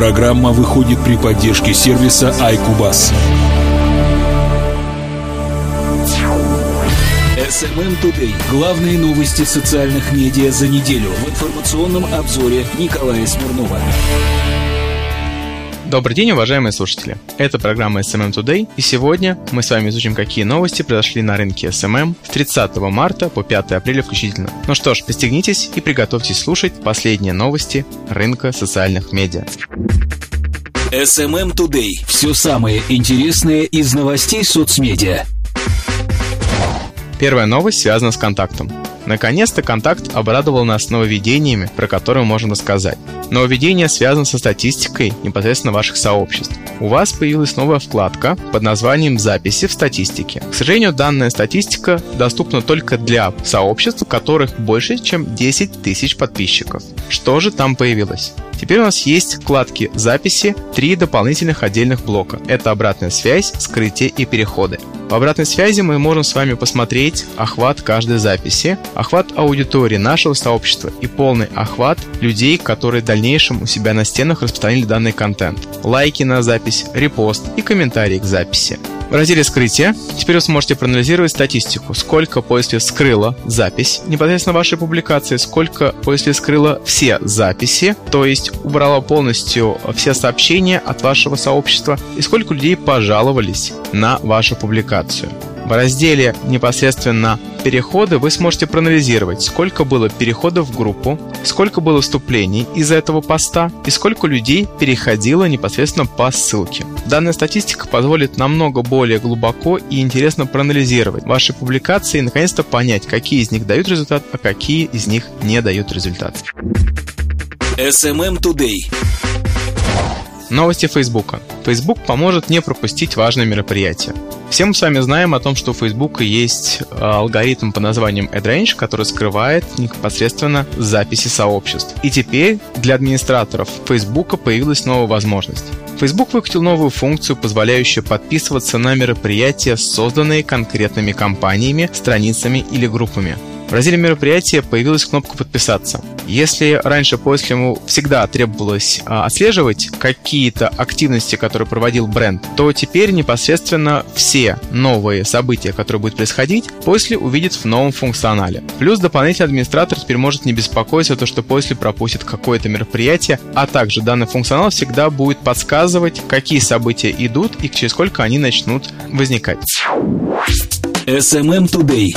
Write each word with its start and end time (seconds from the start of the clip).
Программа 0.00 0.50
выходит 0.52 0.98
при 1.04 1.14
поддержке 1.14 1.74
сервиса 1.74 2.34
iCubus. 2.40 3.12
SMM 7.36 8.00
Today. 8.00 8.32
Главные 8.50 8.96
новости 8.96 9.42
социальных 9.42 10.10
медиа 10.14 10.52
за 10.52 10.68
неделю 10.68 11.10
в 11.10 11.28
информационном 11.28 12.06
обзоре 12.14 12.64
Николая 12.78 13.26
Смирнова. 13.26 13.78
Добрый 15.90 16.14
день, 16.14 16.30
уважаемые 16.30 16.70
слушатели! 16.70 17.16
Это 17.36 17.58
программа 17.58 17.98
SMM 17.98 18.30
Today, 18.30 18.68
и 18.76 18.80
сегодня 18.80 19.36
мы 19.50 19.64
с 19.64 19.70
вами 19.70 19.88
изучим, 19.88 20.14
какие 20.14 20.44
новости 20.44 20.82
произошли 20.82 21.20
на 21.20 21.36
рынке 21.36 21.66
SMM 21.66 22.14
с 22.22 22.28
30 22.28 22.76
марта 22.76 23.28
по 23.28 23.42
5 23.42 23.72
апреля 23.72 24.04
включительно. 24.04 24.48
Ну 24.68 24.76
что 24.76 24.94
ж, 24.94 25.02
пристегнитесь 25.04 25.68
и 25.74 25.80
приготовьтесь 25.80 26.38
слушать 26.38 26.74
последние 26.80 27.32
новости 27.32 27.84
рынка 28.08 28.52
социальных 28.52 29.10
медиа. 29.10 29.44
SMM 30.92 31.56
Today. 31.56 32.04
Все 32.06 32.34
самое 32.34 32.82
интересное 32.88 33.62
из 33.62 33.92
новостей 33.92 34.44
соцмедиа. 34.44 35.24
Первая 37.18 37.46
новость 37.46 37.80
связана 37.80 38.12
с 38.12 38.16
контактом. 38.16 38.70
Наконец-то 39.06 39.62
контакт 39.62 40.14
обрадовал 40.14 40.64
нас 40.64 40.90
нововведениями, 40.90 41.70
про 41.76 41.86
которые 41.86 42.24
мы 42.24 42.30
можем 42.30 42.52
рассказать. 42.52 42.98
Нововведение 43.30 43.88
связано 43.88 44.24
со 44.24 44.38
статистикой 44.38 45.12
непосредственно 45.22 45.72
ваших 45.72 45.96
сообществ. 45.96 46.52
У 46.80 46.88
вас 46.88 47.12
появилась 47.12 47.56
новая 47.56 47.78
вкладка 47.78 48.36
под 48.52 48.62
названием 48.62 49.18
«Записи 49.18 49.66
в 49.66 49.72
статистике». 49.72 50.42
К 50.50 50.54
сожалению, 50.54 50.92
данная 50.92 51.30
статистика 51.30 52.00
доступна 52.14 52.62
только 52.62 52.98
для 52.98 53.32
сообществ, 53.44 54.02
у 54.02 54.04
которых 54.04 54.58
больше, 54.58 54.98
чем 54.98 55.34
10 55.34 55.82
тысяч 55.82 56.16
подписчиков. 56.16 56.82
Что 57.08 57.40
же 57.40 57.50
там 57.50 57.76
появилось? 57.76 58.32
Теперь 58.60 58.80
у 58.80 58.82
нас 58.82 59.06
есть 59.06 59.42
вкладки 59.42 59.90
«Записи», 59.94 60.54
три 60.74 60.94
дополнительных 60.94 61.62
отдельных 61.62 62.04
блока. 62.04 62.38
Это 62.46 62.70
обратная 62.70 63.08
связь, 63.08 63.54
скрытие 63.58 64.10
и 64.10 64.26
переходы. 64.26 64.78
В 65.08 65.14
обратной 65.14 65.46
связи 65.46 65.80
мы 65.80 65.98
можем 65.98 66.22
с 66.22 66.34
вами 66.34 66.52
посмотреть 66.52 67.24
охват 67.38 67.80
каждой 67.80 68.18
записи, 68.18 68.76
охват 68.94 69.28
аудитории 69.34 69.96
нашего 69.96 70.34
сообщества 70.34 70.92
и 71.00 71.06
полный 71.06 71.48
охват 71.54 71.98
людей, 72.20 72.58
которые 72.58 73.00
в 73.00 73.06
дальнейшем 73.06 73.62
у 73.62 73.66
себя 73.66 73.94
на 73.94 74.04
стенах 74.04 74.42
распространили 74.42 74.84
данный 74.84 75.12
контент. 75.12 75.66
Лайки 75.82 76.22
на 76.22 76.42
запись, 76.42 76.84
репост 76.92 77.46
и 77.56 77.62
комментарии 77.62 78.18
к 78.18 78.24
записи. 78.24 78.78
В 79.10 79.14
разделе 79.14 79.42
«Скрытие» 79.42 79.96
теперь 80.16 80.36
вы 80.36 80.40
сможете 80.40 80.76
проанализировать 80.76 81.32
статистику, 81.32 81.94
сколько 81.94 82.42
поиск 82.42 82.80
скрыло 82.80 83.36
запись 83.44 84.02
непосредственно 84.06 84.54
вашей 84.54 84.78
публикации, 84.78 85.36
сколько 85.36 85.92
поиск 86.04 86.32
скрыло 86.32 86.80
все 86.84 87.18
записи, 87.20 87.96
то 88.12 88.24
есть 88.24 88.52
убрала 88.62 89.00
полностью 89.00 89.78
все 89.96 90.14
сообщения 90.14 90.78
от 90.78 91.02
вашего 91.02 91.34
сообщества. 91.34 91.98
И 92.16 92.22
сколько 92.22 92.54
людей 92.54 92.76
пожаловались 92.76 93.72
на 93.92 94.18
вашу 94.18 94.54
публикацию. 94.54 95.28
В 95.70 95.72
разделе 95.72 96.34
непосредственно 96.46 97.38
переходы 97.62 98.18
вы 98.18 98.32
сможете 98.32 98.66
проанализировать, 98.66 99.40
сколько 99.40 99.84
было 99.84 100.08
переходов 100.08 100.66
в 100.66 100.76
группу, 100.76 101.16
сколько 101.44 101.80
было 101.80 102.00
вступлений 102.02 102.66
из 102.74 102.90
этого 102.90 103.20
поста 103.20 103.70
и 103.86 103.90
сколько 103.90 104.26
людей 104.26 104.66
переходило 104.80 105.44
непосредственно 105.44 106.06
по 106.06 106.28
ссылке. 106.32 106.84
Данная 107.06 107.32
статистика 107.32 107.86
позволит 107.86 108.36
намного 108.36 108.82
более 108.82 109.20
глубоко 109.20 109.76
и 109.76 110.00
интересно 110.00 110.44
проанализировать 110.44 111.24
ваши 111.24 111.52
публикации 111.52 112.18
и 112.18 112.22
наконец-то 112.22 112.64
понять, 112.64 113.06
какие 113.06 113.40
из 113.40 113.52
них 113.52 113.64
дают 113.64 113.86
результат, 113.86 114.24
а 114.32 114.38
какие 114.38 114.86
из 114.86 115.06
них 115.06 115.28
не 115.44 115.62
дают 115.62 115.92
результат. 115.92 116.34
SMM 117.76 118.40
Today. 118.40 118.92
Новости 120.50 120.86
Фейсбука. 120.86 121.38
Facebook 121.64 122.04
поможет 122.04 122.50
не 122.50 122.60
пропустить 122.60 123.14
важные 123.14 123.46
мероприятия. 123.46 124.12
Все 124.50 124.64
мы 124.66 124.74
с 124.74 124.82
вами 124.82 124.98
знаем 124.98 125.32
о 125.34 125.40
том, 125.40 125.54
что 125.54 125.70
у 125.70 125.74
Facebook 125.74 126.20
есть 126.22 126.82
э, 126.90 126.98
алгоритм 127.00 127.70
под 127.70 127.84
названием 127.84 128.28
AdRange, 128.32 128.74
который 128.74 129.06
скрывает 129.06 129.64
непосредственно 129.78 130.66
записи 130.76 131.28
сообществ. 131.28 131.94
И 132.02 132.10
теперь 132.10 132.58
для 132.74 132.96
администраторов 132.96 133.68
Facebook 133.86 134.40
появилась 134.40 134.84
новая 134.84 135.06
возможность. 135.06 135.66
Facebook 136.00 136.32
выкатил 136.32 136.62
новую 136.62 136.90
функцию, 136.90 137.36
позволяющую 137.36 138.02
подписываться 138.02 138.78
на 138.78 138.94
мероприятия, 138.96 139.76
созданные 139.76 140.42
конкретными 140.42 141.12
компаниями, 141.12 141.88
страницами 141.92 142.64
или 142.72 142.88
группами. 142.88 143.38
В 143.70 143.72
разделе 143.72 143.96
мероприятия 143.98 144.62
появилась 144.62 145.04
кнопка 145.04 145.36
«Подписаться». 145.36 146.02
Если 146.26 146.80
раньше 146.82 147.18
пользователю 147.18 147.78
всегда 147.86 148.26
требовалось 148.26 149.00
а, 149.06 149.24
отслеживать 149.26 149.90
какие-то 149.96 150.66
активности, 150.68 151.36
которые 151.36 151.68
проводил 151.68 152.08
бренд, 152.08 152.44
то 152.56 152.72
теперь 152.72 153.12
непосредственно 153.12 154.04
все 154.12 154.58
новые 154.72 155.24
события, 155.24 155.72
которые 155.72 156.00
будут 156.00 156.16
происходить, 156.16 156.68
после 156.84 157.16
увидит 157.16 157.54
в 157.54 157.64
новом 157.64 157.92
функционале. 157.92 158.64
Плюс 158.80 158.98
дополнительный 158.98 159.46
администратор 159.46 159.98
теперь 160.00 160.16
может 160.16 160.44
не 160.44 160.52
беспокоиться, 160.52 161.14
то, 161.14 161.26
что 161.26 161.44
после 161.44 161.76
пропустит 161.76 162.24
какое-то 162.24 162.68
мероприятие, 162.68 163.38
а 163.54 163.68
также 163.68 164.02
данный 164.02 164.26
функционал 164.26 164.70
всегда 164.70 165.10
будет 165.10 165.38
подсказывать, 165.38 166.20
какие 166.26 166.58
события 166.58 167.14
идут 167.16 167.52
и 167.62 167.70
через 167.70 167.92
сколько 167.92 168.24
они 168.24 168.40
начнут 168.40 168.88
возникать. 169.12 169.58
SMM 171.06 171.70
Today. 171.70 172.08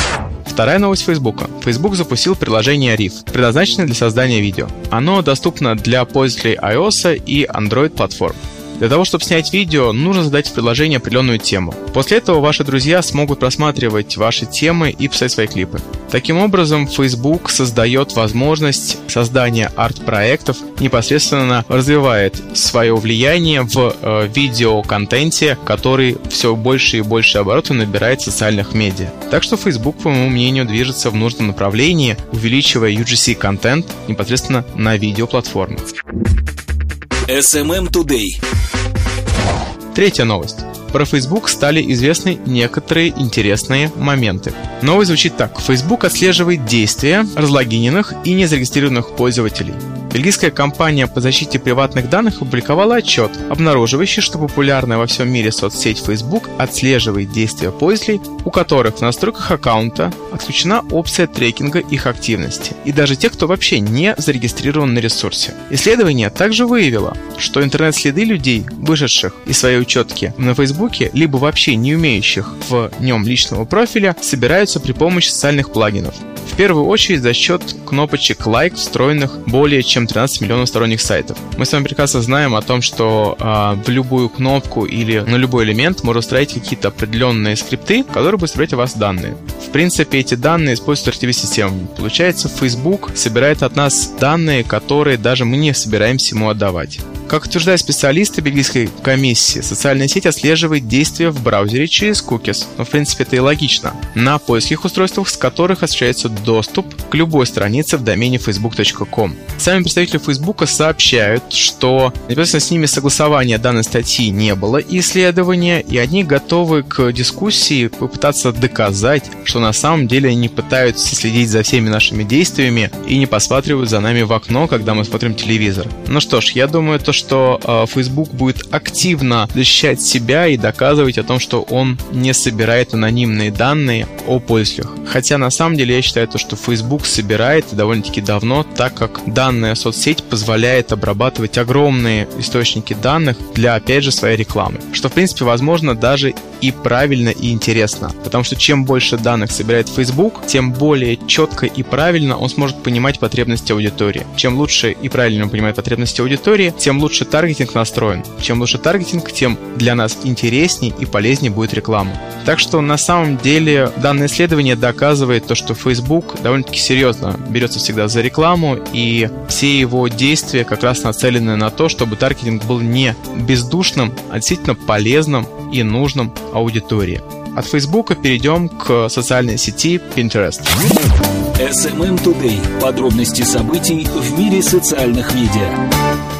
Вторая 0.45 0.79
новость 0.79 1.05
Фейсбука. 1.05 1.49
Facebook 1.61 1.95
запустил 1.95 2.35
приложение 2.35 2.95
Riff, 2.95 3.23
предназначенное 3.31 3.85
для 3.85 3.95
создания 3.95 4.41
видео. 4.41 4.67
Оно 4.91 5.21
доступно 5.21 5.75
для 5.75 6.05
пользователей 6.05 6.55
iOS 6.55 7.21
и 7.25 7.45
Android 7.45 7.89
платформ. 7.89 8.35
Для 8.79 8.89
того, 8.89 9.05
чтобы 9.05 9.23
снять 9.23 9.53
видео, 9.53 9.93
нужно 9.93 10.23
задать 10.23 10.47
в 10.47 10.53
приложение 10.53 10.97
определенную 10.97 11.39
тему. 11.39 11.73
После 11.93 12.17
этого 12.17 12.39
ваши 12.39 12.63
друзья 12.63 13.01
смогут 13.01 13.39
просматривать 13.39 14.17
ваши 14.17 14.45
темы 14.45 14.89
и 14.91 15.07
писать 15.07 15.31
свои 15.31 15.47
клипы. 15.47 15.79
Таким 16.11 16.37
образом, 16.37 16.87
Facebook 16.87 17.49
создает 17.49 18.13
возможность 18.13 18.97
создания 19.07 19.71
арт-проектов, 19.75 20.57
непосредственно 20.79 21.65
развивает 21.67 22.35
свое 22.53 22.95
влияние 22.95 23.63
в 23.63 23.95
э, 23.99 24.27
видеоконтенте, 24.33 25.57
который 25.65 26.17
все 26.29 26.55
больше 26.55 26.97
и 26.97 27.01
больше 27.01 27.39
оборотов 27.39 27.77
набирает 27.77 28.21
в 28.21 28.25
социальных 28.25 28.73
медиа. 28.73 29.09
Так 29.31 29.43
что 29.43 29.57
Facebook, 29.57 29.97
по 29.97 30.09
моему 30.09 30.29
мнению, 30.29 30.65
движется 30.65 31.09
в 31.09 31.15
нужном 31.15 31.47
направлении, 31.47 32.17
увеличивая 32.31 32.91
UGC-контент 32.91 33.87
непосредственно 34.07 34.65
на 34.75 34.97
видеоплатформах. 34.97 35.81
SMM 37.33 37.89
Today. 37.89 38.27
Третья 39.95 40.23
новость. 40.23 40.59
Про 40.91 41.03
Facebook 41.03 41.49
стали 41.49 41.83
известны 41.91 42.37
некоторые 42.45 43.09
интересные 43.09 43.91
моменты. 43.95 44.53
Новость 44.83 45.07
звучит 45.07 45.35
так. 45.35 45.59
Facebook 45.59 46.03
отслеживает 46.05 46.67
действия 46.67 47.25
разлогиненных 47.35 48.13
и 48.23 48.35
незарегистрированных 48.35 49.15
пользователей. 49.15 49.73
Бельгийская 50.13 50.51
компания 50.51 51.07
по 51.07 51.21
защите 51.21 51.57
приватных 51.57 52.07
данных 52.07 52.35
опубликовала 52.35 52.97
отчет, 52.97 53.31
обнаруживающий, 53.49 54.21
что 54.21 54.37
популярная 54.37 54.99
во 54.99 55.07
всем 55.07 55.27
мире 55.27 55.51
соцсеть 55.51 56.05
Facebook 56.05 56.51
отслеживает 56.59 57.31
действия 57.31 57.71
пользователей, 57.71 58.21
у 58.45 58.51
которых 58.51 58.97
в 58.97 59.01
настройках 59.01 59.49
аккаунта 59.49 60.13
отключена 60.31 60.83
опция 60.91 61.25
трекинга 61.25 61.79
их 61.79 62.05
активности, 62.05 62.73
и 62.85 62.91
даже 62.91 63.15
тех, 63.15 63.33
кто 63.33 63.47
вообще 63.47 63.79
не 63.79 64.13
зарегистрирован 64.15 64.93
на 64.93 64.99
ресурсе. 64.99 65.55
Исследование 65.71 66.29
также 66.29 66.67
выявило, 66.67 67.17
что 67.39 67.63
интернет-следы 67.63 68.23
людей, 68.23 68.67
вышедших 68.71 69.33
из 69.47 69.57
своей 69.57 69.79
учетки 69.79 70.31
на 70.37 70.53
Facebook, 70.53 70.91
либо 71.13 71.37
вообще 71.37 71.75
не 71.75 71.95
умеющих 71.95 72.53
в 72.69 72.91
нем 72.99 73.25
личного 73.25 73.65
профиля, 73.65 74.15
собираются 74.21 74.79
при 74.79 74.91
помощи 74.91 75.29
социальных 75.29 75.71
плагинов. 75.71 76.13
В 76.47 76.55
первую 76.55 76.85
очередь 76.85 77.21
за 77.21 77.33
счет 77.33 77.61
кнопочек 77.85 78.45
лайк, 78.45 78.75
встроенных 78.75 79.39
более 79.47 79.83
чем 79.83 80.07
13 80.07 80.41
миллионов 80.41 80.69
сторонних 80.69 81.01
сайтов. 81.01 81.37
Мы 81.57 81.65
с 81.65 81.71
вами 81.71 81.83
прекрасно 81.83 82.21
знаем 82.21 82.55
о 82.55 82.61
том, 82.61 82.81
что 82.81 83.35
э, 83.39 83.83
в 83.83 83.89
любую 83.89 84.29
кнопку 84.29 84.85
или 84.85 85.19
на 85.19 85.35
любой 85.35 85.65
элемент 85.65 86.03
можно 86.03 86.21
встроить 86.21 86.53
какие-то 86.53 86.89
определенные 86.89 87.55
скрипты, 87.55 88.03
которые 88.03 88.37
будут 88.37 88.51
собирать 88.51 88.73
у 88.73 88.77
вас 88.77 88.93
данные. 88.93 89.35
В 89.65 89.71
принципе, 89.71 90.19
эти 90.19 90.35
данные 90.35 90.75
используют 90.75 91.15
RTB-систему. 91.15 91.87
Получается, 91.97 92.49
Facebook 92.49 93.11
собирает 93.15 93.63
от 93.63 93.75
нас 93.75 94.11
данные, 94.19 94.63
которые 94.63 95.17
даже 95.17 95.45
мы 95.45 95.57
не 95.57 95.73
собираемся 95.73 96.35
ему 96.35 96.49
отдавать. 96.49 96.99
Как 97.33 97.45
утверждают 97.45 97.81
специалисты 97.81 98.41
бельгийской 98.41 98.89
комиссии, 99.01 99.61
социальная 99.61 100.07
сеть 100.07 100.27
отслеживает 100.27 100.87
действия 100.87 101.31
в 101.31 101.41
браузере 101.41 101.87
через 101.87 102.23
cookies. 102.23 102.67
Но 102.77 102.85
в 102.85 102.89
принципе 102.89 103.23
это 103.23 103.35
и 103.37 103.39
логично. 103.39 103.95
На 104.13 104.37
польских 104.37 104.85
устройствах, 104.85 105.29
с 105.29 105.35
которых 105.35 105.81
осуществляется 105.81 106.29
доступ 106.43 106.93
к 107.09 107.15
любой 107.15 107.45
странице 107.45 107.97
в 107.97 108.03
домене 108.03 108.37
facebook.com. 108.37 109.35
Сами 109.57 109.83
представители 109.83 110.19
Facebook 110.19 110.67
сообщают, 110.67 111.51
что 111.51 112.13
непосредственно 112.29 112.61
с 112.61 112.71
ними 112.71 112.85
согласования 112.85 113.57
данной 113.57 113.83
статьи 113.83 114.29
не 114.29 114.55
было 114.55 114.77
исследования, 114.77 115.81
и 115.81 115.97
они 115.97 116.23
готовы 116.23 116.83
к 116.83 117.11
дискуссии 117.11 117.87
попытаться 117.87 118.51
доказать, 118.51 119.29
что 119.43 119.59
на 119.59 119.73
самом 119.73 120.07
деле 120.07 120.29
они 120.29 120.49
пытаются 120.49 121.15
следить 121.15 121.49
за 121.49 121.63
всеми 121.63 121.89
нашими 121.89 122.23
действиями 122.23 122.91
и 123.07 123.17
не 123.17 123.25
посматривают 123.25 123.89
за 123.89 123.99
нами 123.99 124.21
в 124.21 124.33
окно, 124.33 124.67
когда 124.67 124.93
мы 124.93 125.03
смотрим 125.03 125.35
телевизор. 125.35 125.87
Ну 126.07 126.19
что 126.19 126.41
ж, 126.41 126.51
я 126.51 126.67
думаю, 126.67 126.99
то, 126.99 127.11
что 127.11 127.23
что 127.23 127.59
э, 127.63 127.85
Facebook 127.93 128.29
будет 128.31 128.73
активно 128.73 129.49
защищать 129.55 130.01
себя 130.01 130.47
и 130.47 130.57
доказывать 130.57 131.17
о 131.17 131.23
том, 131.23 131.39
что 131.39 131.61
он 131.63 131.97
не 132.11 132.33
собирает 132.33 132.93
анонимные 132.93 133.49
данные 133.49 134.07
о 134.27 134.39
пользователях. 134.39 134.91
Хотя 135.07 135.37
на 135.37 135.49
самом 135.49 135.77
деле 135.77 135.95
я 135.95 136.01
считаю 136.01 136.22
то, 136.27 136.37
что 136.37 136.55
Facebook 136.55 137.05
собирает 137.05 137.65
довольно-таки 137.71 138.21
давно, 138.21 138.63
так 138.63 138.93
как 138.93 139.21
данная 139.25 139.75
соцсеть 139.75 140.23
позволяет 140.23 140.91
обрабатывать 140.91 141.57
огромные 141.57 142.27
источники 142.39 142.93
данных 142.93 143.37
для, 143.53 143.75
опять 143.75 144.03
же, 144.03 144.11
своей 144.11 144.37
рекламы. 144.37 144.79
Что, 144.93 145.09
в 145.09 145.13
принципе, 145.13 145.45
возможно 145.45 145.95
даже 145.95 146.33
и 146.63 146.71
правильно, 146.71 147.27
и 147.27 147.51
интересно. 147.51 148.09
Потому 148.23 148.45
что 148.45 148.55
чем 148.55 148.85
больше 148.85 149.17
данных 149.17 149.51
собирает 149.51 149.89
Facebook, 149.89 150.47
тем 150.47 150.71
более 150.71 151.19
четко 151.27 151.65
и 151.65 151.83
правильно 151.83 152.37
он 152.37 152.49
сможет 152.49 152.81
понимать 152.81 153.19
потребности 153.19 153.73
аудитории. 153.73 154.25
Чем 154.37 154.57
лучше 154.57 154.91
и 154.91 155.09
правильно 155.09 155.43
он 155.43 155.49
понимает 155.49 155.75
потребности 155.75 156.21
аудитории, 156.21 156.73
тем 156.77 157.01
лучше 157.01 157.25
таргетинг 157.25 157.75
настроен. 157.75 158.23
Чем 158.39 158.61
лучше 158.61 158.77
таргетинг, 158.77 159.29
тем 159.33 159.57
для 159.75 159.93
нас 159.93 160.17
интереснее 160.23 160.93
и 160.97 161.05
полезнее 161.05 161.51
будет 161.51 161.73
реклама. 161.73 162.13
Так 162.45 162.59
что 162.59 162.79
на 162.79 162.97
самом 162.97 163.37
деле 163.37 163.91
данное 163.97 164.27
исследование 164.27 164.77
доказывает 164.77 165.45
то, 165.45 165.55
что 165.55 165.73
Facebook 165.73 166.41
довольно-таки 166.41 166.79
серьезно 166.79 167.37
берется 167.49 167.79
всегда 167.79 168.07
за 168.07 168.21
рекламу, 168.21 168.77
и 168.93 169.29
все 169.49 169.77
его 169.77 170.07
действия 170.07 170.63
как 170.63 170.83
раз 170.83 171.03
нацелены 171.03 171.57
на 171.57 171.69
то, 171.69 171.89
чтобы 171.89 172.15
таргетинг 172.15 172.63
был 172.63 172.79
не 172.79 173.17
бездушным, 173.35 174.13
а 174.29 174.35
действительно 174.35 174.75
полезным 174.75 175.45
и 175.73 175.83
нужным 175.83 176.31
аудитории. 176.53 177.21
От 177.55 177.65
Facebook 177.65 178.19
перейдем 178.21 178.69
к 178.69 179.09
социальной 179.09 179.57
сети 179.57 179.99
Pinterest. 180.15 180.61
SMM 181.57 182.23
Today. 182.23 182.81
Подробности 182.81 183.43
событий 183.43 184.05
в 184.05 184.39
мире 184.39 184.61
социальных 184.61 185.33
медиа. 185.35 186.32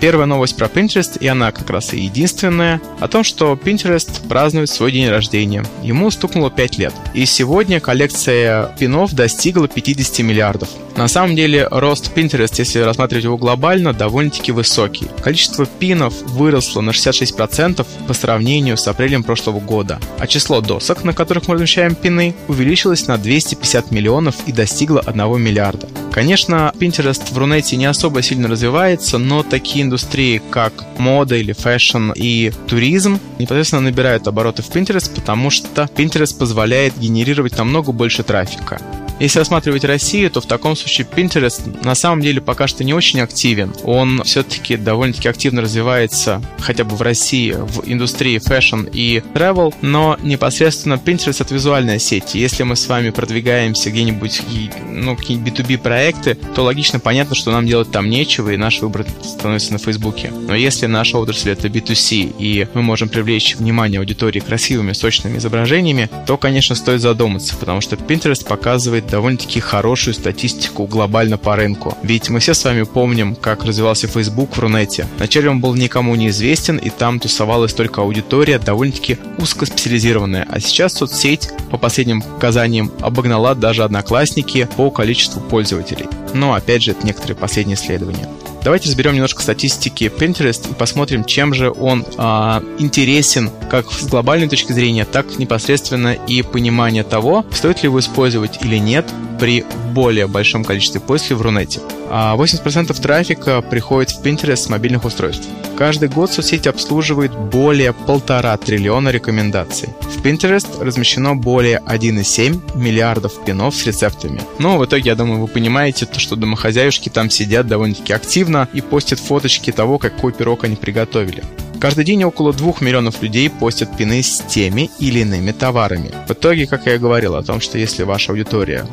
Первая 0.00 0.26
новость 0.26 0.56
про 0.56 0.66
Pinterest, 0.66 1.18
и 1.18 1.26
она 1.26 1.52
как 1.52 1.68
раз 1.68 1.92
и 1.92 2.00
единственная, 2.00 2.80
о 3.00 3.08
том, 3.08 3.22
что 3.22 3.52
Pinterest 3.52 4.26
празднует 4.28 4.70
свой 4.70 4.92
день 4.92 5.10
рождения. 5.10 5.62
Ему 5.82 6.10
стукнуло 6.10 6.50
5 6.50 6.78
лет. 6.78 6.94
И 7.12 7.26
сегодня 7.26 7.80
коллекция 7.80 8.74
пинов 8.78 9.12
достигла 9.12 9.68
50 9.68 10.20
миллиардов. 10.20 10.70
На 10.96 11.06
самом 11.06 11.36
деле 11.36 11.68
рост 11.70 12.12
Pinterest, 12.14 12.54
если 12.56 12.80
рассматривать 12.80 13.24
его 13.24 13.36
глобально, 13.36 13.92
довольно-таки 13.92 14.52
высокий. 14.52 15.06
Количество 15.22 15.66
пинов 15.66 16.14
выросло 16.22 16.80
на 16.80 16.90
66% 16.90 17.86
по 18.06 18.14
сравнению 18.14 18.78
с 18.78 18.88
апрелем 18.88 19.22
прошлого 19.22 19.60
года, 19.60 20.00
а 20.18 20.26
число 20.26 20.62
досок, 20.62 21.04
на 21.04 21.12
которых 21.12 21.46
мы 21.46 21.54
размещаем 21.54 21.94
пины, 21.94 22.34
увеличилось 22.48 23.06
на 23.06 23.18
250 23.18 23.90
миллионов 23.90 24.36
и 24.46 24.52
достигло 24.52 25.00
1 25.00 25.40
миллиарда. 25.40 25.88
Конечно, 26.12 26.72
Pinterest 26.76 27.32
в 27.32 27.38
Рунете 27.38 27.76
не 27.76 27.86
особо 27.86 28.20
сильно 28.22 28.48
развивается, 28.48 29.18
но 29.18 29.42
такие 29.42 29.84
индустрии, 29.84 30.42
как 30.50 30.72
мода 30.98 31.36
или 31.36 31.52
fashion 31.52 32.10
и 32.14 32.52
туризм, 32.66 33.20
непосредственно 33.38 33.82
набирают 33.82 34.26
обороты 34.26 34.62
в 34.62 34.70
Pinterest, 34.70 35.14
потому 35.14 35.50
что 35.50 35.88
Pinterest 35.94 36.36
позволяет 36.36 36.98
генерировать 36.98 37.56
намного 37.56 37.92
больше 37.92 38.22
трафика. 38.22 38.80
Если 39.20 39.38
рассматривать 39.38 39.84
Россию, 39.84 40.30
то 40.30 40.40
в 40.40 40.46
таком 40.46 40.74
случае 40.74 41.06
Pinterest 41.06 41.84
на 41.84 41.94
самом 41.94 42.22
деле 42.22 42.40
пока 42.40 42.66
что 42.66 42.84
не 42.84 42.94
очень 42.94 43.20
активен. 43.20 43.74
Он 43.84 44.22
все-таки 44.24 44.78
довольно-таки 44.78 45.28
активно 45.28 45.60
развивается, 45.60 46.42
хотя 46.58 46.84
бы 46.84 46.96
в 46.96 47.02
России, 47.02 47.52
в 47.52 47.82
индустрии 47.84 48.38
fashion 48.38 48.88
и 48.90 49.22
travel, 49.34 49.74
но 49.82 50.16
непосредственно 50.22 50.94
Pinterest 50.94 51.42
это 51.42 51.54
визуальная 51.54 51.98
сеть. 51.98 52.34
Если 52.34 52.62
мы 52.62 52.76
с 52.76 52.88
вами 52.88 53.10
продвигаемся 53.10 53.90
где-нибудь, 53.90 54.40
ну, 54.88 55.16
какие-нибудь 55.16 55.60
B2B 55.60 55.78
проекты, 55.78 56.38
то 56.54 56.62
логично 56.62 56.98
понятно, 56.98 57.34
что 57.34 57.50
нам 57.50 57.66
делать 57.66 57.90
там 57.90 58.08
нечего, 58.08 58.50
и 58.50 58.56
наш 58.56 58.80
выбор 58.80 59.04
становится 59.22 59.74
на 59.74 59.78
Фейсбуке. 59.78 60.30
Но 60.30 60.54
если 60.54 60.86
наша 60.86 61.18
отрасль 61.18 61.50
это 61.50 61.68
B2C, 61.68 62.36
и 62.38 62.66
мы 62.72 62.80
можем 62.80 63.10
привлечь 63.10 63.56
внимание 63.56 63.98
аудитории 63.98 64.40
красивыми, 64.40 64.94
сочными 64.94 65.36
изображениями, 65.36 66.08
то, 66.26 66.38
конечно, 66.38 66.74
стоит 66.74 67.02
задуматься, 67.02 67.54
потому 67.56 67.82
что 67.82 67.96
Pinterest 67.96 68.46
показывает 68.46 69.09
довольно-таки 69.10 69.60
хорошую 69.60 70.14
статистику 70.14 70.86
глобально 70.86 71.36
по 71.36 71.56
рынку. 71.56 71.96
Ведь 72.02 72.30
мы 72.30 72.40
все 72.40 72.54
с 72.54 72.64
вами 72.64 72.84
помним, 72.84 73.34
как 73.34 73.64
развивался 73.64 74.08
Facebook 74.08 74.56
в 74.56 74.60
Рунете. 74.60 75.06
Вначале 75.16 75.50
он 75.50 75.60
был 75.60 75.74
никому 75.74 76.14
неизвестен, 76.14 76.78
и 76.78 76.90
там 76.90 77.20
тусовалась 77.20 77.74
только 77.74 78.02
аудитория 78.02 78.58
довольно-таки 78.58 79.18
узкоспециализированная. 79.38 80.46
А 80.48 80.60
сейчас 80.60 80.94
соцсеть, 80.94 81.50
по 81.70 81.78
последним 81.78 82.22
показаниям, 82.22 82.92
обогнала 83.00 83.54
даже 83.54 83.84
одноклассники 83.84 84.68
по 84.76 84.90
количеству 84.90 85.40
пользователей. 85.40 86.06
Но, 86.32 86.54
опять 86.54 86.82
же, 86.82 86.92
это 86.92 87.06
некоторые 87.06 87.36
последние 87.36 87.76
исследования. 87.76 88.28
Давайте 88.62 88.88
разберем 88.88 89.14
немножко 89.14 89.42
статистики 89.42 90.04
Pinterest 90.04 90.70
и 90.70 90.74
посмотрим, 90.74 91.24
чем 91.24 91.54
же 91.54 91.70
он 91.70 92.04
а, 92.18 92.62
интересен 92.78 93.50
как 93.70 93.90
с 93.90 94.06
глобальной 94.06 94.48
точки 94.48 94.72
зрения, 94.72 95.06
так 95.06 95.38
непосредственно 95.38 96.12
и 96.12 96.42
понимание 96.42 97.02
того, 97.02 97.44
стоит 97.52 97.82
ли 97.82 97.86
его 97.86 98.00
использовать 98.00 98.62
или 98.62 98.76
нет 98.76 99.06
при 99.38 99.64
более 99.94 100.26
большом 100.26 100.64
количестве 100.64 101.00
поисков 101.00 101.38
в 101.38 101.42
Рунете. 101.42 101.80
80% 102.10 102.90
а 102.90 102.94
трафика 102.94 103.62
приходит 103.62 104.10
в 104.10 104.22
Pinterest 104.22 104.56
с 104.56 104.68
мобильных 104.68 105.04
устройств. 105.04 105.46
Каждый 105.78 106.08
год 106.08 106.32
соцсеть 106.32 106.66
обслуживает 106.66 107.32
более 107.32 107.92
полтора 107.92 108.56
триллиона 108.56 109.10
рекомендаций. 109.10 109.88
В 110.02 110.22
Pinterest 110.22 110.82
размещено 110.82 111.36
более 111.36 111.80
1,7 111.86 112.76
миллиардов 112.76 113.44
пинов 113.44 113.74
с 113.74 113.86
рецептами. 113.86 114.42
Но 114.58 114.76
в 114.76 114.84
итоге, 114.84 115.10
я 115.10 115.14
думаю, 115.14 115.40
вы 115.40 115.46
понимаете, 115.46 116.04
то, 116.04 116.20
что 116.20 116.36
домохозяюшки 116.36 117.08
там 117.08 117.30
сидят 117.30 117.66
довольно-таки 117.66 118.12
активно 118.12 118.68
и 118.72 118.80
постят 118.80 119.20
фоточки 119.20 119.72
того, 119.72 119.98
какой 119.98 120.32
пирог 120.32 120.64
они 120.64 120.76
приготовили. 120.76 121.42
Каждый 121.80 122.04
день 122.04 122.24
около 122.24 122.52
2 122.52 122.74
миллионов 122.80 123.22
людей 123.22 123.48
постят 123.48 123.96
пины 123.96 124.22
с 124.22 124.40
теми 124.40 124.90
или 124.98 125.20
иными 125.20 125.52
товарами. 125.52 126.10
В 126.28 126.32
итоге, 126.32 126.66
как 126.66 126.84
я 126.84 126.96
и 126.96 126.98
говорил 126.98 127.36
о 127.36 127.42
том, 127.42 127.62
что 127.62 127.78
если 127.78 128.02
ваша 128.02 128.32
аудитория 128.32 128.86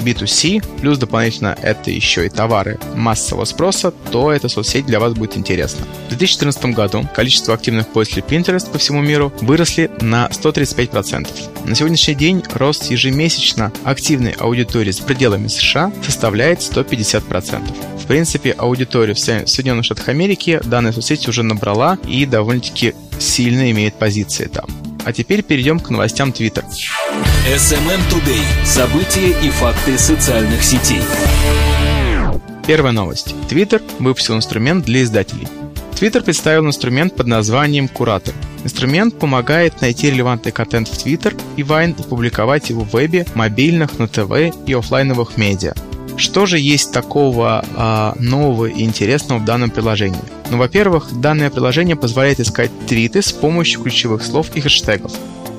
B2C, 0.00 0.80
плюс 0.80 0.98
дополнительно 0.98 1.56
это 1.60 1.90
еще 1.90 2.26
и 2.26 2.28
товары 2.28 2.78
массового 2.94 3.44
спроса, 3.44 3.92
то 4.10 4.32
эта 4.32 4.48
соцсеть 4.48 4.86
для 4.86 5.00
вас 5.00 5.14
будет 5.14 5.36
интересна. 5.36 5.84
В 6.06 6.08
2014 6.08 6.66
году 6.66 7.08
количество 7.14 7.54
активных 7.54 7.88
пользователей 7.88 8.24
Pinterest 8.28 8.70
по 8.70 8.78
всему 8.78 9.00
миру 9.00 9.32
выросли 9.40 9.90
на 10.00 10.28
135%. 10.28 11.28
На 11.66 11.74
сегодняшний 11.74 12.14
день 12.14 12.42
рост 12.54 12.90
ежемесячно 12.90 13.72
активной 13.84 14.32
аудитории 14.32 14.90
за 14.90 15.02
пределами 15.02 15.48
США 15.48 15.92
составляет 16.04 16.60
150%. 16.60 17.98
В 17.98 18.06
принципе, 18.06 18.52
аудиторию 18.52 19.14
в 19.14 19.18
Соединенных 19.18 19.84
Штатах 19.84 20.08
Америки 20.08 20.60
данная 20.64 20.92
соцсеть 20.92 21.28
уже 21.28 21.42
набрала 21.42 21.98
и 22.08 22.26
довольно-таки 22.26 22.94
сильно 23.18 23.70
имеет 23.70 23.94
позиции 23.94 24.46
там. 24.46 24.79
А 25.04 25.12
теперь 25.12 25.42
перейдем 25.42 25.80
к 25.80 25.90
новостям 25.90 26.30
Twitter. 26.30 26.64
SMM 27.46 28.00
Today. 28.10 28.42
События 28.64 29.30
и 29.42 29.50
факты 29.50 29.98
социальных 29.98 30.62
сетей. 30.62 31.00
Первая 32.66 32.92
новость. 32.92 33.34
Twitter 33.48 33.82
выпустил 33.98 34.36
инструмент 34.36 34.84
для 34.84 35.02
издателей. 35.02 35.48
Twitter 35.92 36.22
представил 36.22 36.66
инструмент 36.66 37.16
под 37.16 37.26
названием 37.26 37.88
Куратор. 37.88 38.34
Инструмент 38.64 39.18
помогает 39.18 39.80
найти 39.80 40.10
релевантный 40.10 40.52
контент 40.52 40.88
в 40.88 40.94
Twitter 40.94 41.38
и 41.56 41.62
Vine 41.62 41.98
и 41.98 42.08
публиковать 42.08 42.70
его 42.70 42.84
в 42.84 42.92
вебе, 42.94 43.26
мобильных, 43.34 43.98
на 43.98 44.08
ТВ 44.08 44.54
и 44.66 44.72
офлайновых 44.72 45.36
медиа. 45.36 45.74
Что 46.20 46.44
же 46.44 46.58
есть 46.58 46.92
такого 46.92 47.64
а, 47.76 48.14
нового 48.18 48.66
и 48.66 48.82
интересного 48.82 49.38
в 49.38 49.46
данном 49.46 49.70
приложении? 49.70 50.20
Ну, 50.50 50.58
во-первых, 50.58 51.18
данное 51.18 51.48
приложение 51.48 51.96
позволяет 51.96 52.40
искать 52.40 52.70
твиты 52.86 53.22
с 53.22 53.32
помощью 53.32 53.80
ключевых 53.80 54.22
слов 54.22 54.48
и 54.54 54.60
хэштегов. 54.60 55.12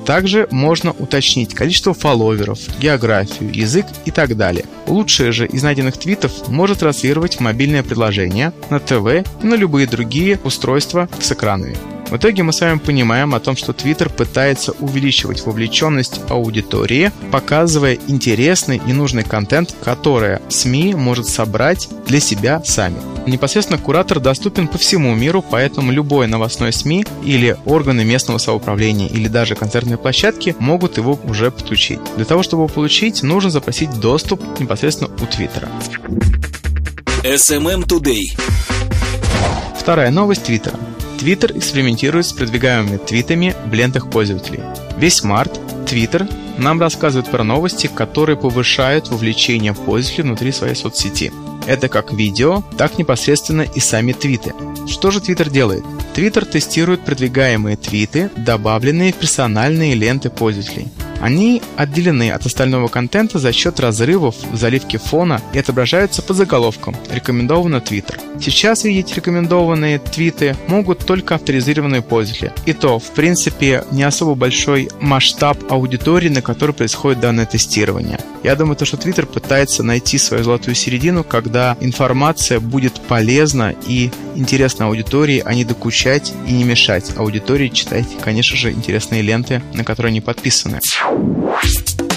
Также 0.06 0.46
можно 0.52 0.92
уточнить 0.92 1.52
количество 1.52 1.94
фолловеров, 1.94 2.60
географию, 2.78 3.52
язык 3.52 3.86
и 4.04 4.12
так 4.12 4.36
далее. 4.36 4.64
Лучшие 4.86 5.32
же 5.32 5.48
из 5.48 5.64
найденных 5.64 5.96
твитов 5.96 6.46
может 6.46 6.78
транслировать 6.78 7.36
в 7.36 7.40
мобильное 7.40 7.82
приложение, 7.82 8.52
на 8.70 8.78
ТВ 8.78 9.26
и 9.42 9.46
на 9.46 9.54
любые 9.54 9.88
другие 9.88 10.38
устройства 10.44 11.08
с 11.18 11.32
экранами. 11.32 11.76
В 12.12 12.18
итоге 12.18 12.42
мы 12.42 12.52
с 12.52 12.60
вами 12.60 12.76
понимаем 12.76 13.34
о 13.34 13.40
том, 13.40 13.56
что 13.56 13.72
Twitter 13.72 14.12
пытается 14.14 14.72
увеличивать 14.80 15.46
вовлеченность 15.46 16.20
аудитории, 16.28 17.10
показывая 17.30 17.98
интересный 18.06 18.82
и 18.86 18.92
нужный 18.92 19.24
контент, 19.24 19.74
который 19.82 20.40
СМИ 20.50 20.94
может 20.94 21.26
собрать 21.26 21.88
для 22.06 22.20
себя 22.20 22.62
сами. 22.66 22.98
Непосредственно 23.24 23.78
куратор 23.78 24.20
доступен 24.20 24.68
по 24.68 24.76
всему 24.76 25.14
миру, 25.14 25.42
поэтому 25.42 25.90
любой 25.90 26.26
новостной 26.26 26.74
СМИ 26.74 27.06
или 27.24 27.56
органы 27.64 28.04
местного 28.04 28.36
самоуправления 28.36 29.08
или 29.08 29.28
даже 29.28 29.54
концертные 29.54 29.96
площадки 29.96 30.54
могут 30.58 30.98
его 30.98 31.18
уже 31.24 31.50
подключить. 31.50 32.00
Для 32.16 32.26
того, 32.26 32.42
чтобы 32.42 32.64
его 32.64 32.68
получить, 32.68 33.22
нужно 33.22 33.48
запросить 33.48 33.90
доступ 34.00 34.60
непосредственно 34.60 35.08
у 35.14 35.24
Твиттера. 35.24 35.70
SMM 37.22 37.86
Today. 37.86 38.38
Вторая 39.78 40.10
новость 40.10 40.44
Твиттера. 40.44 40.78
Twitter 41.18 41.56
экспериментирует 41.56 42.26
с 42.26 42.32
продвигаемыми 42.32 42.96
твитами 42.98 43.54
в 43.66 43.72
лентах 43.72 44.10
пользователей. 44.10 44.60
Весь 44.98 45.22
март 45.22 45.58
Twitter 45.86 46.30
нам 46.58 46.80
рассказывает 46.80 47.30
про 47.30 47.44
новости, 47.44 47.88
которые 47.92 48.36
повышают 48.36 49.08
вовлечение 49.08 49.74
пользователей 49.74 50.24
внутри 50.24 50.52
своей 50.52 50.74
соцсети. 50.74 51.32
Это 51.66 51.88
как 51.88 52.12
видео, 52.12 52.62
так 52.76 52.98
непосредственно 52.98 53.62
и 53.62 53.78
сами 53.78 54.12
твиты. 54.12 54.52
Что 54.88 55.10
же 55.10 55.20
Twitter 55.20 55.48
делает? 55.48 55.84
Twitter 56.14 56.44
тестирует 56.44 57.04
продвигаемые 57.04 57.76
твиты, 57.76 58.30
добавленные 58.36 59.12
в 59.12 59.16
персональные 59.16 59.94
ленты 59.94 60.28
пользователей. 60.28 60.88
Они 61.20 61.62
отделены 61.76 62.32
от 62.32 62.44
остального 62.46 62.88
контента 62.88 63.38
за 63.38 63.52
счет 63.52 63.78
разрывов 63.78 64.34
в 64.50 64.56
заливке 64.56 64.98
фона 64.98 65.40
и 65.52 65.58
отображаются 65.58 66.20
по 66.20 66.34
заголовкам 66.34 66.96
«Рекомендовано 67.12 67.76
Twitter». 67.76 68.18
Сейчас 68.42 68.82
видеть 68.82 69.14
рекомендованные 69.14 70.00
твиты 70.00 70.56
могут 70.66 71.06
только 71.06 71.36
авторизированные 71.36 72.02
пользователи. 72.02 72.52
И 72.66 72.72
то, 72.72 72.98
в 72.98 73.10
принципе, 73.12 73.84
не 73.92 74.02
особо 74.02 74.34
большой 74.34 74.88
масштаб 75.00 75.56
аудитории, 75.70 76.28
на 76.28 76.42
которой 76.42 76.72
происходит 76.72 77.20
данное 77.20 77.46
тестирование. 77.46 78.18
Я 78.42 78.56
думаю, 78.56 78.74
то, 78.74 78.84
что 78.84 78.96
Twitter 78.96 79.26
пытается 79.26 79.84
найти 79.84 80.18
свою 80.18 80.42
золотую 80.42 80.74
середину, 80.74 81.22
когда 81.22 81.76
информация 81.80 82.58
будет 82.58 83.00
полезна 83.02 83.76
и 83.86 84.10
интересна 84.34 84.86
аудитории, 84.86 85.40
а 85.44 85.54
не 85.54 85.64
докучать 85.64 86.32
и 86.48 86.52
не 86.52 86.64
мешать 86.64 87.12
аудитории 87.16 87.68
читать, 87.68 88.06
конечно 88.24 88.56
же, 88.56 88.72
интересные 88.72 89.22
ленты, 89.22 89.62
на 89.72 89.84
которые 89.84 90.10
они 90.10 90.20
подписаны. 90.20 90.80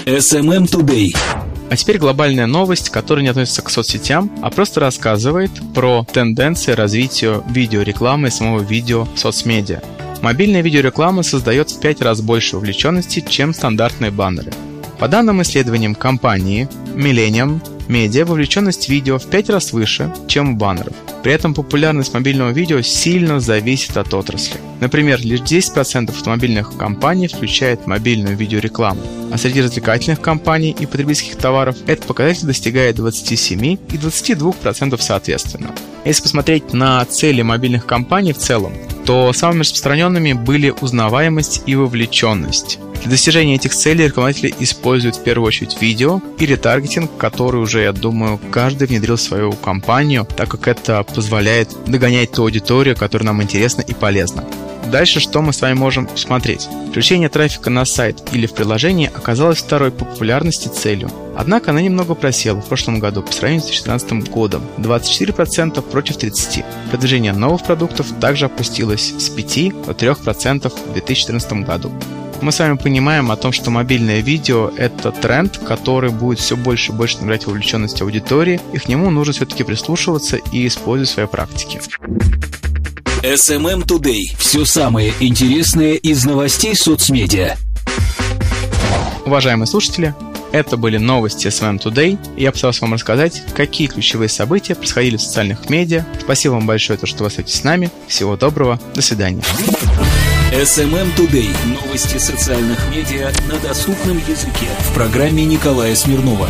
SMM 0.06 0.66
Today. 0.66 1.45
А 1.68 1.76
теперь 1.76 1.98
глобальная 1.98 2.46
новость, 2.46 2.90
которая 2.90 3.24
не 3.24 3.28
относится 3.28 3.62
к 3.62 3.70
соцсетям, 3.70 4.30
а 4.42 4.50
просто 4.50 4.80
рассказывает 4.80 5.50
про 5.74 6.06
тенденции 6.12 6.72
развития 6.72 7.42
видеорекламы 7.50 8.28
и 8.28 8.30
самого 8.30 8.62
видео 8.62 9.04
в 9.04 9.18
соцмедиа. 9.18 9.80
Мобильная 10.22 10.62
видеореклама 10.62 11.22
создает 11.22 11.70
в 11.70 11.80
5 11.80 12.02
раз 12.02 12.20
больше 12.20 12.56
увлеченности, 12.56 13.24
чем 13.28 13.52
стандартные 13.52 14.10
баннеры. 14.10 14.52
По 14.98 15.08
данным 15.08 15.42
исследованиям 15.42 15.94
компании 15.94 16.68
Millennium 16.94 17.60
Media, 17.88 18.24
вовлеченность 18.24 18.88
видео 18.88 19.18
в 19.18 19.26
5 19.26 19.50
раз 19.50 19.72
выше, 19.72 20.12
чем 20.26 20.54
у 20.54 20.56
баннеров. 20.56 20.94
При 21.26 21.32
этом 21.32 21.54
популярность 21.54 22.14
мобильного 22.14 22.50
видео 22.50 22.82
сильно 22.82 23.40
зависит 23.40 23.96
от 23.96 24.14
отрасли. 24.14 24.60
Например, 24.78 25.18
лишь 25.20 25.40
10% 25.40 26.10
автомобильных 26.10 26.76
компаний 26.76 27.26
включает 27.26 27.88
мобильную 27.88 28.36
видеорекламу, 28.36 29.00
а 29.32 29.36
среди 29.36 29.60
развлекательных 29.60 30.20
компаний 30.20 30.70
и 30.78 30.86
потребительских 30.86 31.34
товаров 31.34 31.78
этот 31.88 32.06
показатель 32.06 32.46
достигает 32.46 32.94
27 32.94 33.64
и 33.64 33.76
22% 33.76 34.96
соответственно. 35.00 35.72
Если 36.04 36.22
посмотреть 36.22 36.72
на 36.72 37.04
цели 37.06 37.42
мобильных 37.42 37.86
компаний 37.86 38.32
в 38.32 38.38
целом, 38.38 38.74
то 39.04 39.32
самыми 39.32 39.62
распространенными 39.62 40.32
были 40.32 40.72
узнаваемость 40.80 41.64
и 41.66 41.74
вовлеченность. 41.74 42.78
Для 43.02 43.12
достижения 43.12 43.54
этих 43.54 43.72
целей 43.72 44.06
рекламодатели 44.06 44.52
используют 44.58 45.16
в 45.16 45.22
первую 45.22 45.46
очередь 45.46 45.80
видео 45.80 46.20
и 46.38 46.46
ретаргетинг, 46.46 47.16
который 47.16 47.60
уже, 47.60 47.82
я 47.82 47.92
думаю, 47.92 48.40
каждый 48.50 48.88
внедрил 48.88 49.16
в 49.16 49.20
свою 49.20 49.52
компанию, 49.52 50.26
так 50.36 50.48
как 50.48 50.66
это 50.66 50.98
позволяет 51.16 51.70
догонять 51.86 52.32
ту 52.32 52.42
аудиторию, 52.42 52.94
которая 52.94 53.26
нам 53.26 53.42
интересна 53.42 53.80
и 53.80 53.94
полезна. 53.94 54.44
Дальше 54.92 55.18
что 55.18 55.40
мы 55.40 55.52
с 55.52 55.62
вами 55.62 55.72
можем 55.72 56.06
посмотреть? 56.06 56.68
Включение 56.90 57.28
трафика 57.28 57.70
на 57.70 57.84
сайт 57.86 58.22
или 58.32 58.46
в 58.46 58.52
приложение 58.52 59.08
оказалось 59.08 59.58
второй 59.58 59.90
по 59.90 60.04
популярности 60.04 60.68
целью. 60.68 61.10
Однако 61.34 61.70
она 61.70 61.80
немного 61.80 62.14
просела 62.14 62.60
в 62.60 62.66
прошлом 62.66 63.00
году 63.00 63.22
по 63.22 63.32
сравнению 63.32 63.62
с 63.62 63.66
2016 63.66 64.30
годом– 64.30 64.62
24% 64.78 65.82
против 65.82 66.16
30%. 66.18 66.64
Продвижение 66.90 67.32
новых 67.32 67.64
продуктов 67.64 68.06
также 68.20 68.44
опустилось 68.44 69.12
с 69.18 69.30
5 69.30 69.86
до 69.86 69.92
3% 69.92 70.68
в 70.68 70.92
2014 70.92 71.52
году. 71.64 71.90
Мы 72.42 72.52
с 72.52 72.58
вами 72.58 72.76
понимаем 72.76 73.30
о 73.30 73.36
том, 73.36 73.52
что 73.52 73.70
мобильное 73.70 74.20
видео– 74.20 74.70
это 74.76 75.10
тренд, 75.10 75.58
который 75.58 76.10
будет 76.10 76.38
все 76.38 76.56
больше 76.56 76.92
и 76.92 76.94
больше 76.94 77.18
набирать 77.18 77.46
вовлеченность 77.46 78.00
аудитории, 78.02 78.60
и 78.72 78.78
к 78.78 78.88
нему 78.88 79.10
нужно 79.10 79.32
все-таки 79.32 79.64
прислушиваться 79.64 80.36
и 80.36 80.66
использовать 80.66 81.08
в 81.10 81.12
своей 81.14 81.28
практике. 81.28 81.80
SMM 83.22 83.84
Today. 83.84 84.36
Все 84.38 84.64
самое 84.64 85.12
интересное 85.18 85.94
из 85.94 86.24
новостей 86.24 86.76
соцмедиа. 86.76 87.56
Уважаемые 89.24 89.66
слушатели, 89.66 90.14
это 90.52 90.76
были 90.76 90.98
новости 90.98 91.48
SMM 91.48 91.82
Today. 91.82 92.18
Я 92.36 92.52
пытался 92.52 92.82
вам 92.82 92.94
рассказать, 92.94 93.42
какие 93.54 93.88
ключевые 93.88 94.28
события 94.28 94.74
происходили 94.74 95.16
в 95.16 95.22
социальных 95.22 95.68
медиа. 95.68 96.04
Спасибо 96.20 96.52
вам 96.52 96.66
большое, 96.66 96.98
то, 96.98 97.06
что 97.06 97.24
вы 97.24 97.28
остаетесь 97.28 97.54
с 97.54 97.64
нами. 97.64 97.90
Всего 98.06 98.36
доброго. 98.36 98.78
До 98.94 99.02
свидания. 99.02 99.42
SMM 100.52 101.12
Today. 101.16 101.50
Новости 101.66 102.18
социальных 102.18 102.88
медиа 102.88 103.32
на 103.48 103.58
доступном 103.58 104.18
языке. 104.18 104.68
В 104.78 104.94
программе 104.94 105.44
Николая 105.44 105.96
Смирнова. 105.96 106.48